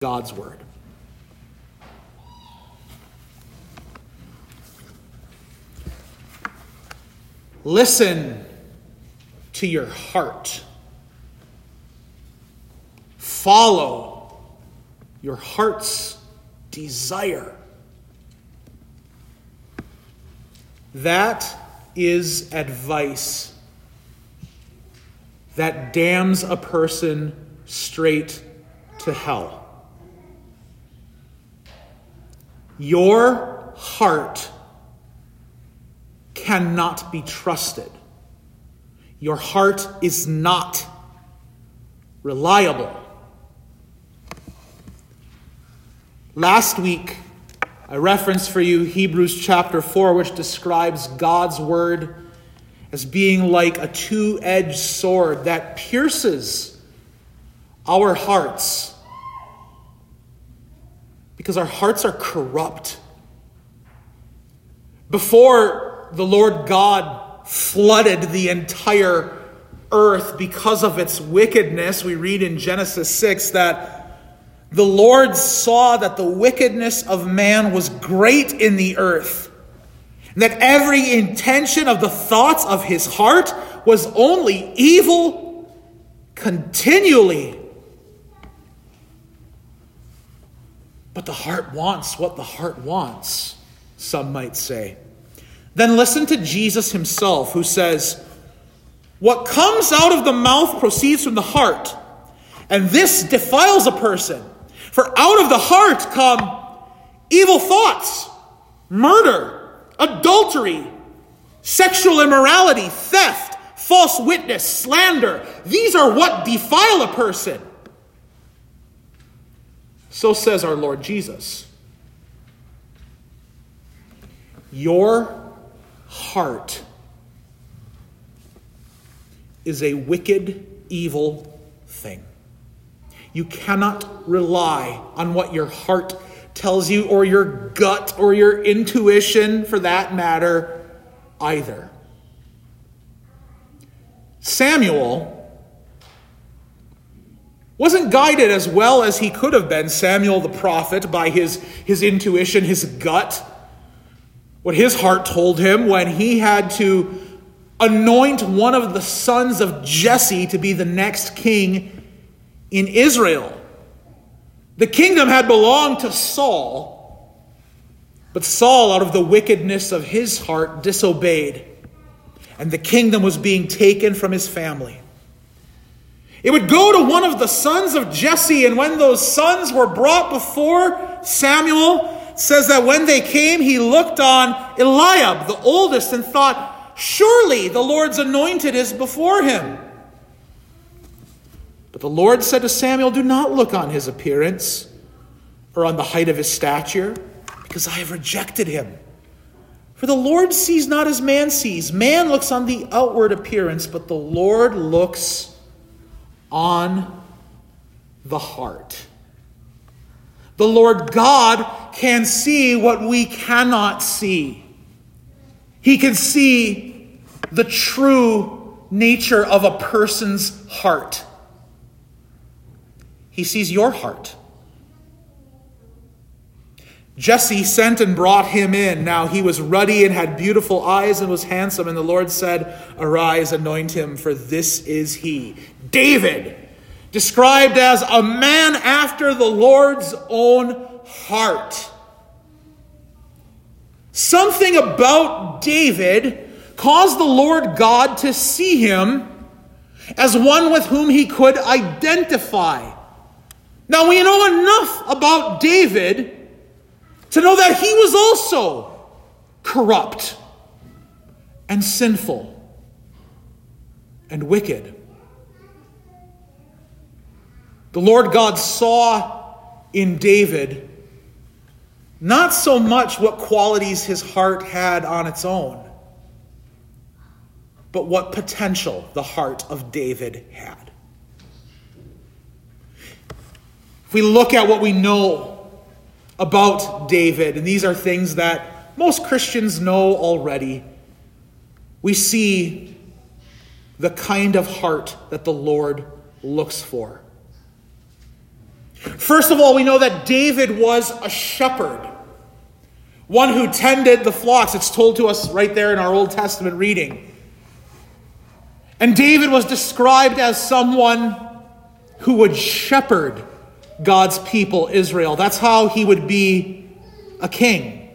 [0.00, 0.60] God's word.
[7.64, 8.44] Listen
[9.54, 10.62] to your heart.
[13.16, 14.38] Follow
[15.20, 16.16] your heart's
[16.70, 17.56] desire.
[20.94, 21.44] That
[21.96, 23.52] is advice
[25.56, 27.34] that damns a person
[27.66, 28.40] straight
[29.00, 29.57] to hell.
[32.78, 34.50] Your heart
[36.34, 37.90] cannot be trusted.
[39.20, 40.86] Your heart is not
[42.22, 42.94] reliable.
[46.34, 47.16] Last week,
[47.88, 52.14] I referenced for you Hebrews chapter 4, which describes God's word
[52.92, 56.80] as being like a two edged sword that pierces
[57.86, 58.94] our hearts
[61.38, 63.00] because our hearts are corrupt.
[65.08, 69.38] Before the Lord God flooded the entire
[69.90, 73.94] earth because of its wickedness, we read in Genesis 6 that
[74.70, 79.50] the Lord saw that the wickedness of man was great in the earth,
[80.34, 83.54] and that every intention of the thoughts of his heart
[83.86, 85.74] was only evil
[86.34, 87.57] continually.
[91.18, 93.56] But the heart wants what the heart wants,
[93.96, 94.96] some might say.
[95.74, 98.24] Then listen to Jesus himself, who says,
[99.18, 101.92] What comes out of the mouth proceeds from the heart,
[102.70, 104.44] and this defiles a person.
[104.92, 106.64] For out of the heart come
[107.30, 108.28] evil thoughts,
[108.88, 110.86] murder, adultery,
[111.62, 115.44] sexual immorality, theft, false witness, slander.
[115.66, 117.60] These are what defile a person.
[120.18, 121.70] So says our Lord Jesus.
[124.72, 125.54] Your
[126.08, 126.82] heart
[129.64, 132.24] is a wicked, evil thing.
[133.32, 136.16] You cannot rely on what your heart
[136.52, 140.84] tells you, or your gut, or your intuition, for that matter,
[141.40, 141.90] either.
[144.40, 145.37] Samuel
[147.78, 152.02] wasn't guided as well as he could have been, Samuel the prophet, by his, his
[152.02, 153.42] intuition, his gut,
[154.62, 157.22] what his heart told him when he had to
[157.80, 162.04] anoint one of the sons of Jesse to be the next king
[162.72, 163.54] in Israel.
[164.76, 166.96] The kingdom had belonged to Saul,
[168.32, 171.64] but Saul, out of the wickedness of his heart, disobeyed,
[172.58, 175.00] and the kingdom was being taken from his family.
[176.42, 179.86] It would go to one of the sons of Jesse, and when those sons were
[179.86, 186.24] brought before Samuel, says that when they came, he looked on Eliab, the oldest, and
[186.24, 189.78] thought, Surely the Lord's anointed is before him.
[191.92, 194.88] But the Lord said to Samuel, Do not look on his appearance
[195.74, 197.16] or on the height of his stature,
[197.62, 198.98] because I have rejected him.
[199.94, 201.92] For the Lord sees not as man sees.
[201.92, 205.56] Man looks on the outward appearance, but the Lord looks
[206.50, 207.22] on
[208.24, 209.06] the heart.
[210.56, 214.64] The Lord God can see what we cannot see.
[215.80, 217.20] He can see
[217.52, 221.24] the true nature of a person's heart.
[223.30, 224.34] He sees your heart.
[227.18, 229.04] Jesse sent and brought him in.
[229.04, 231.88] Now he was ruddy and had beautiful eyes and was handsome.
[231.88, 235.56] And the Lord said, Arise, anoint him, for this is he.
[235.90, 236.56] David,
[237.10, 241.90] described as a man after the Lord's own heart.
[244.12, 249.28] Something about David caused the Lord God to see him
[250.16, 252.94] as one with whom he could identify.
[253.88, 256.37] Now we know enough about David
[257.30, 259.06] to know that he was also
[259.62, 260.36] corrupt
[261.68, 262.54] and sinful
[264.30, 264.94] and wicked.
[267.92, 269.44] The Lord God saw
[269.92, 270.88] in David
[272.20, 275.88] not so much what qualities his heart had on its own,
[277.92, 280.90] but what potential the heart of David had.
[284.06, 285.57] If we look at what we know
[286.38, 290.84] about David, and these are things that most Christians know already,
[292.02, 292.96] we see
[293.98, 296.04] the kind of heart that the Lord
[296.42, 297.20] looks for.
[298.94, 302.08] First of all, we know that David was a shepherd,
[303.26, 304.74] one who tended the flocks.
[304.74, 307.32] It's told to us right there in our Old Testament reading.
[309.00, 311.36] And David was described as someone
[312.20, 313.44] who would shepherd
[314.02, 315.36] God's people, Israel.
[315.36, 316.88] That's how he would be
[317.40, 318.10] a king.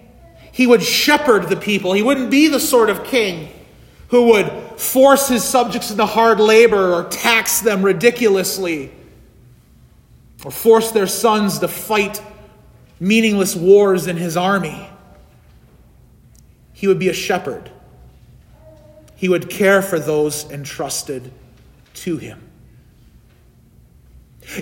[0.52, 1.94] He would shepherd the people.
[1.94, 3.50] He wouldn't be the sort of king
[4.10, 8.92] who would force his subjects into hard labor or tax them ridiculously
[10.46, 12.22] or force their sons to fight
[13.00, 14.88] meaningless wars in his army.
[16.74, 17.72] He would be a shepherd.
[19.16, 21.32] He would care for those entrusted
[21.96, 22.53] to him.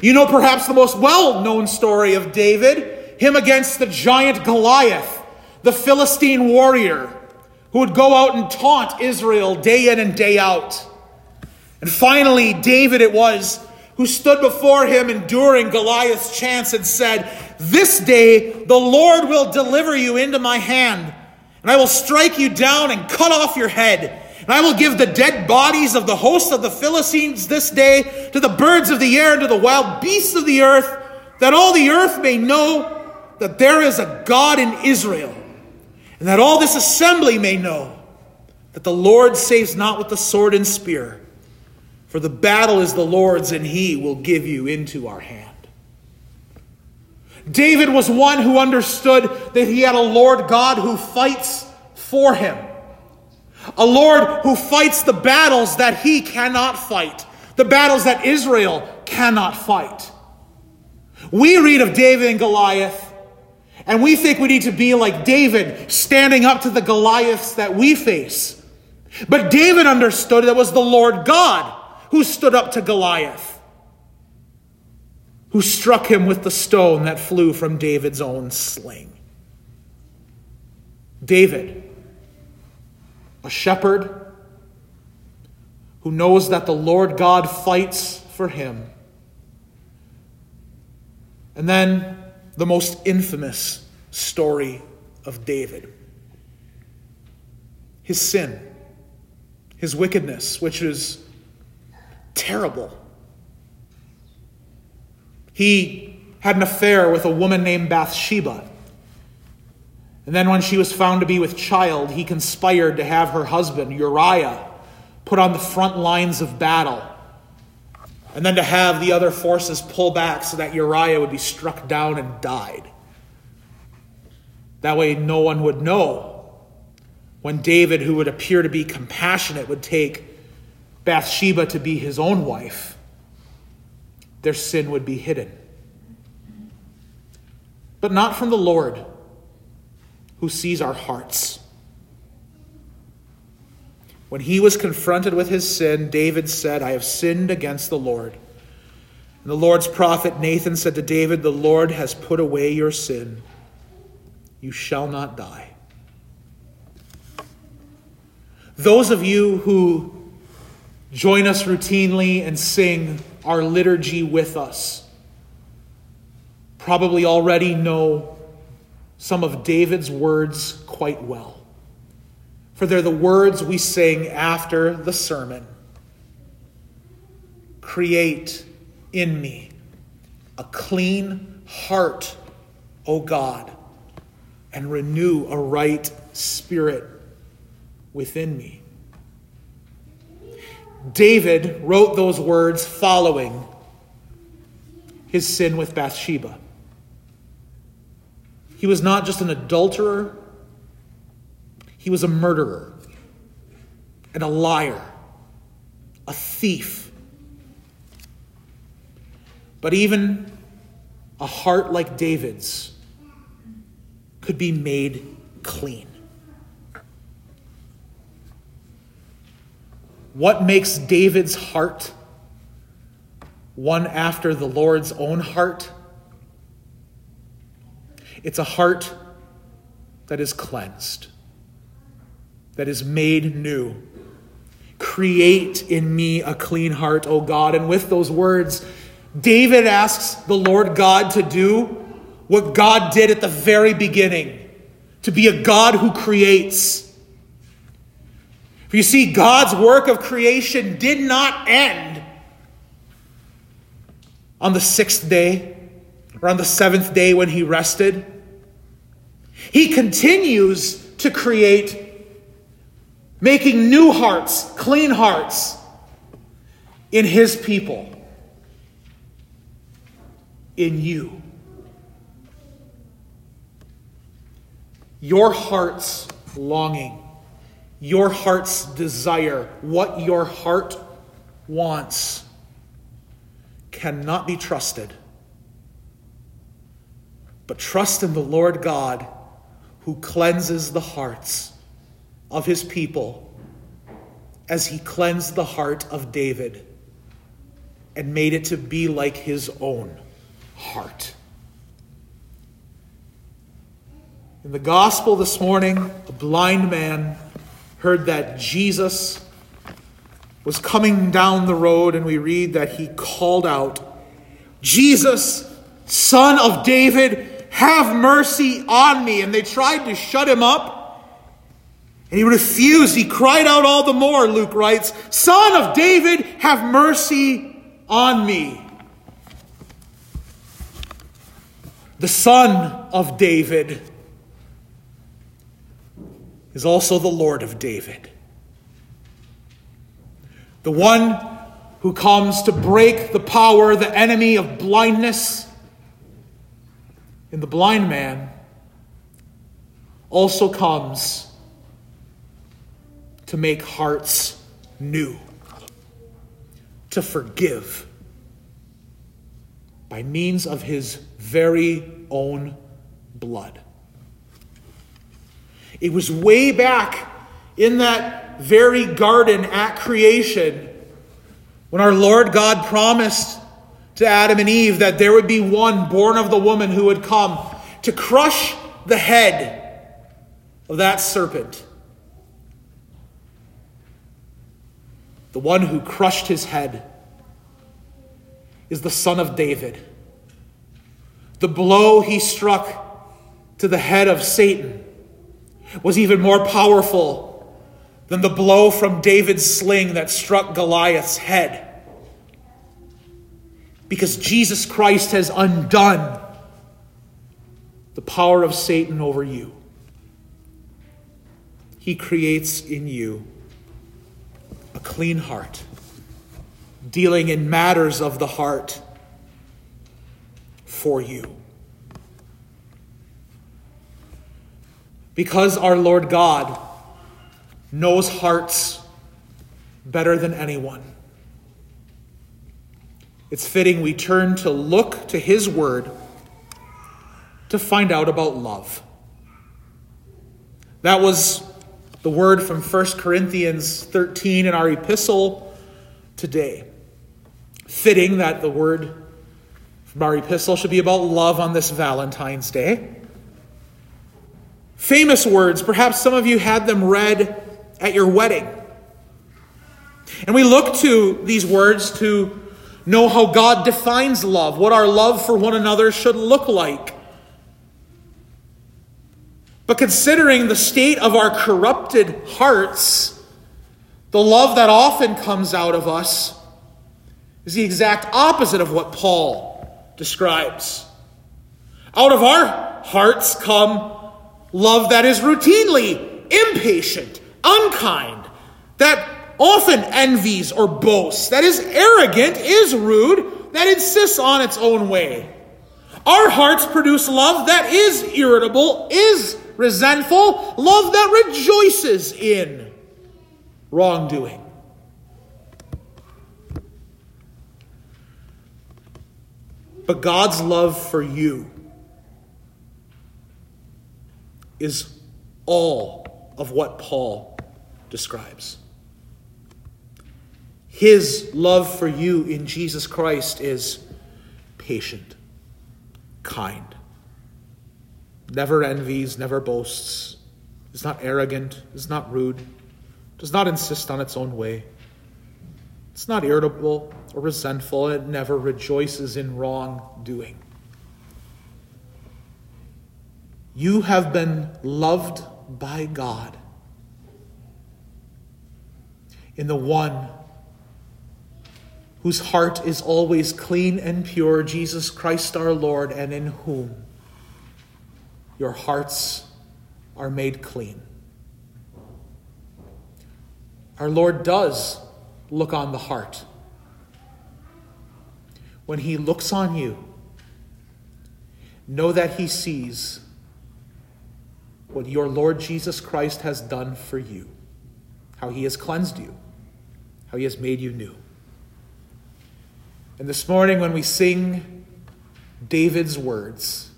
[0.01, 5.21] You know, perhaps the most well known story of David, him against the giant Goliath,
[5.63, 7.11] the Philistine warrior
[7.71, 10.85] who would go out and taunt Israel day in and day out.
[11.79, 17.99] And finally, David it was who stood before him enduring Goliath's chance and said, This
[17.99, 21.13] day the Lord will deliver you into my hand,
[21.61, 24.20] and I will strike you down and cut off your head.
[24.41, 28.29] And I will give the dead bodies of the host of the Philistines this day
[28.33, 30.97] to the birds of the air and to the wild beasts of the earth,
[31.39, 32.97] that all the earth may know
[33.39, 35.33] that there is a God in Israel,
[36.19, 37.99] and that all this assembly may know
[38.73, 41.21] that the Lord saves not with the sword and spear,
[42.07, 45.49] for the battle is the Lord's, and he will give you into our hand.
[47.49, 49.23] David was one who understood
[49.53, 52.57] that he had a Lord God who fights for him
[53.77, 57.25] a Lord who fights the battles that he cannot fight,
[57.55, 60.11] the battles that Israel cannot fight.
[61.31, 63.13] We read of David and Goliath,
[63.85, 67.75] and we think we need to be like David, standing up to the Goliaths that
[67.75, 68.61] we face.
[69.27, 71.79] But David understood that it was the Lord God
[72.09, 73.59] who stood up to Goliath,
[75.49, 79.13] who struck him with the stone that flew from David's own sling.
[81.23, 81.90] David
[83.43, 84.33] a shepherd
[86.01, 88.89] who knows that the Lord God fights for him.
[91.55, 92.17] And then
[92.57, 94.81] the most infamous story
[95.25, 95.93] of David
[98.03, 98.59] his sin,
[99.77, 101.23] his wickedness, which is
[102.33, 102.97] terrible.
[105.53, 108.67] He had an affair with a woman named Bathsheba.
[110.25, 113.43] And then, when she was found to be with child, he conspired to have her
[113.43, 114.67] husband, Uriah,
[115.25, 117.01] put on the front lines of battle,
[118.35, 121.87] and then to have the other forces pull back so that Uriah would be struck
[121.87, 122.87] down and died.
[124.81, 126.51] That way, no one would know
[127.41, 130.23] when David, who would appear to be compassionate, would take
[131.03, 132.95] Bathsheba to be his own wife.
[134.43, 135.51] Their sin would be hidden.
[137.99, 139.03] But not from the Lord
[140.41, 141.59] who sees our hearts.
[144.27, 148.33] When he was confronted with his sin, David said, I have sinned against the Lord.
[148.33, 153.41] And the Lord's prophet Nathan said to David, The Lord has put away your sin.
[154.61, 155.69] You shall not die.
[158.77, 160.31] Those of you who
[161.11, 165.07] join us routinely and sing our liturgy with us
[166.79, 168.39] probably already know
[169.21, 171.55] some of David's words quite well.
[172.73, 175.67] For they're the words we sing after the sermon
[177.81, 178.65] Create
[179.13, 179.69] in me
[180.57, 182.35] a clean heart,
[183.05, 183.71] O God,
[184.73, 187.07] and renew a right spirit
[188.13, 188.81] within me.
[191.13, 193.67] David wrote those words following
[195.27, 196.57] his sin with Bathsheba.
[198.81, 200.35] He was not just an adulterer,
[201.99, 202.93] he was a murderer
[204.33, 204.99] and a liar,
[206.27, 207.11] a thief.
[209.81, 210.51] But even
[211.39, 212.93] a heart like David's
[214.41, 216.07] could be made clean.
[220.33, 222.11] What makes David's heart
[223.75, 225.91] one after the Lord's own heart?
[228.43, 229.13] It's a heart
[230.27, 231.27] that is cleansed,
[232.75, 233.95] that is made new.
[234.97, 237.75] Create in me a clean heart, O God.
[237.75, 238.85] And with those words,
[239.39, 241.85] David asks the Lord God to do
[242.47, 244.69] what God did at the very beginning
[245.23, 247.07] to be a God who creates.
[248.91, 252.21] You see, God's work of creation did not end
[254.59, 255.77] on the sixth day
[256.41, 258.25] or on the seventh day when he rested.
[259.71, 262.27] He continues to create,
[263.39, 265.77] making new hearts, clean hearts
[267.11, 268.09] in his people,
[270.75, 271.41] in you.
[275.19, 276.27] Your heart's
[276.57, 277.21] longing,
[277.99, 280.97] your heart's desire, what your heart
[281.67, 282.43] wants
[283.91, 285.13] cannot be trusted.
[287.67, 289.27] But trust in the Lord God
[290.05, 291.73] who cleanses the hearts
[292.49, 293.53] of his people
[294.67, 296.85] as he cleansed the heart of David
[298.15, 300.17] and made it to be like his own
[300.75, 301.33] heart.
[304.63, 307.37] In the gospel this morning, a blind man
[307.97, 309.43] heard that Jesus
[310.63, 314.19] was coming down the road, and we read that he called out,
[314.81, 315.67] Jesus,
[316.05, 319.41] son of David, have mercy on me.
[319.41, 320.99] And they tried to shut him up.
[322.29, 323.15] And he refused.
[323.15, 327.75] He cried out all the more, Luke writes, Son of David, have mercy
[328.07, 328.85] on me.
[332.19, 333.99] The Son of David
[336.73, 338.29] is also the Lord of David.
[340.83, 341.39] The one
[342.01, 345.67] who comes to break the power, the enemy of blindness
[347.51, 348.49] in the blind man,
[350.29, 351.51] also comes
[353.47, 354.61] to make hearts
[354.99, 355.37] new,
[357.09, 358.07] to forgive
[360.07, 362.75] by means of his very own
[363.35, 363.79] blood.
[365.99, 367.29] It was way back
[367.77, 370.89] in that very garden at creation
[371.89, 373.59] when our Lord God promised
[374.21, 377.23] to Adam and Eve that there would be one born of the woman who would
[377.23, 377.57] come
[378.03, 378.75] to crush
[379.07, 380.15] the head
[380.87, 381.83] of that serpent.
[385.53, 387.03] The one who crushed his head
[388.91, 389.97] is the son of David.
[391.57, 393.25] The blow he struck
[393.79, 395.03] to the head of Satan
[396.03, 397.75] was even more powerful
[398.27, 401.90] than the blow from David's sling that struck Goliath's head.
[404.11, 406.37] Because Jesus Christ has undone
[408.13, 409.71] the power of Satan over you.
[411.97, 413.47] He creates in you
[414.93, 415.85] a clean heart,
[417.09, 419.01] dealing in matters of the heart
[420.83, 421.45] for you.
[425.35, 426.77] Because our Lord God
[427.93, 428.99] knows hearts
[430.05, 431.10] better than anyone.
[433.51, 436.09] It's fitting we turn to look to His Word
[437.67, 439.03] to find out about love.
[441.01, 441.61] That was
[442.21, 445.75] the word from 1 Corinthians 13 in our epistle
[446.37, 446.85] today.
[447.87, 449.25] Fitting that the word
[450.05, 453.15] from our epistle should be about love on this Valentine's Day.
[454.95, 457.61] Famous words, perhaps some of you had them read
[457.99, 458.67] at your wedding.
[460.45, 462.60] And we look to these words to
[463.05, 467.15] know how God defines love, what our love for one another should look like.
[469.87, 473.41] But considering the state of our corrupted hearts,
[474.31, 476.57] the love that often comes out of us
[477.65, 481.05] is the exact opposite of what Paul describes.
[482.15, 484.21] Out of our hearts come
[484.73, 488.45] Love that is routinely impatient, unkind,
[488.97, 489.30] that
[489.61, 495.55] often envies or boasts, that is arrogant, is rude, that insists on its own way.
[496.25, 502.91] Our hearts produce love that is irritable, is resentful, love that rejoices in
[503.91, 504.65] wrongdoing.
[510.07, 511.69] But God's love for you
[514.79, 515.19] is
[515.67, 517.57] all of what Paul
[518.09, 518.80] describes.
[520.91, 524.03] His love for you in Jesus Christ is
[524.77, 525.35] patient,
[526.43, 526.95] kind,
[528.51, 530.35] never envies, never boasts,
[530.93, 532.61] is not arrogant, is not rude,
[533.37, 534.83] does not insist on its own way.
[536.11, 540.59] It's not irritable or resentful, and it never rejoices in wrongdoing.
[543.73, 546.57] You have been loved by God
[549.55, 550.27] in the one
[552.23, 557.03] whose heart is always clean and pure, Jesus Christ our Lord, and in whom
[558.59, 559.45] your hearts
[560.15, 561.01] are made clean.
[563.99, 564.99] Our Lord does
[565.49, 566.45] look on the heart.
[568.85, 569.97] When He looks on you,
[571.87, 573.19] know that He sees
[574.89, 577.49] what your Lord Jesus Christ has done for you,
[578.37, 579.35] how He has cleansed you,
[580.27, 581.15] how He has made you new.
[583.21, 584.83] And this morning, when we sing
[585.69, 586.89] David's words,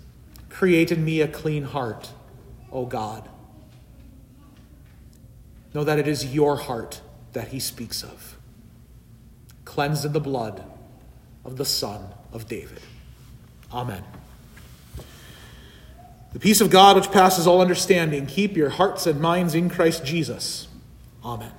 [0.48, 2.12] create in me a clean heart,
[2.72, 3.28] O God,
[5.74, 7.02] know that it is your heart
[7.34, 8.38] that he speaks of,
[9.66, 10.64] cleansed in the blood
[11.44, 12.80] of the Son of David.
[13.70, 14.02] Amen.
[16.32, 20.06] The peace of God, which passes all understanding, keep your hearts and minds in Christ
[20.06, 20.68] Jesus.
[21.22, 21.52] Amen.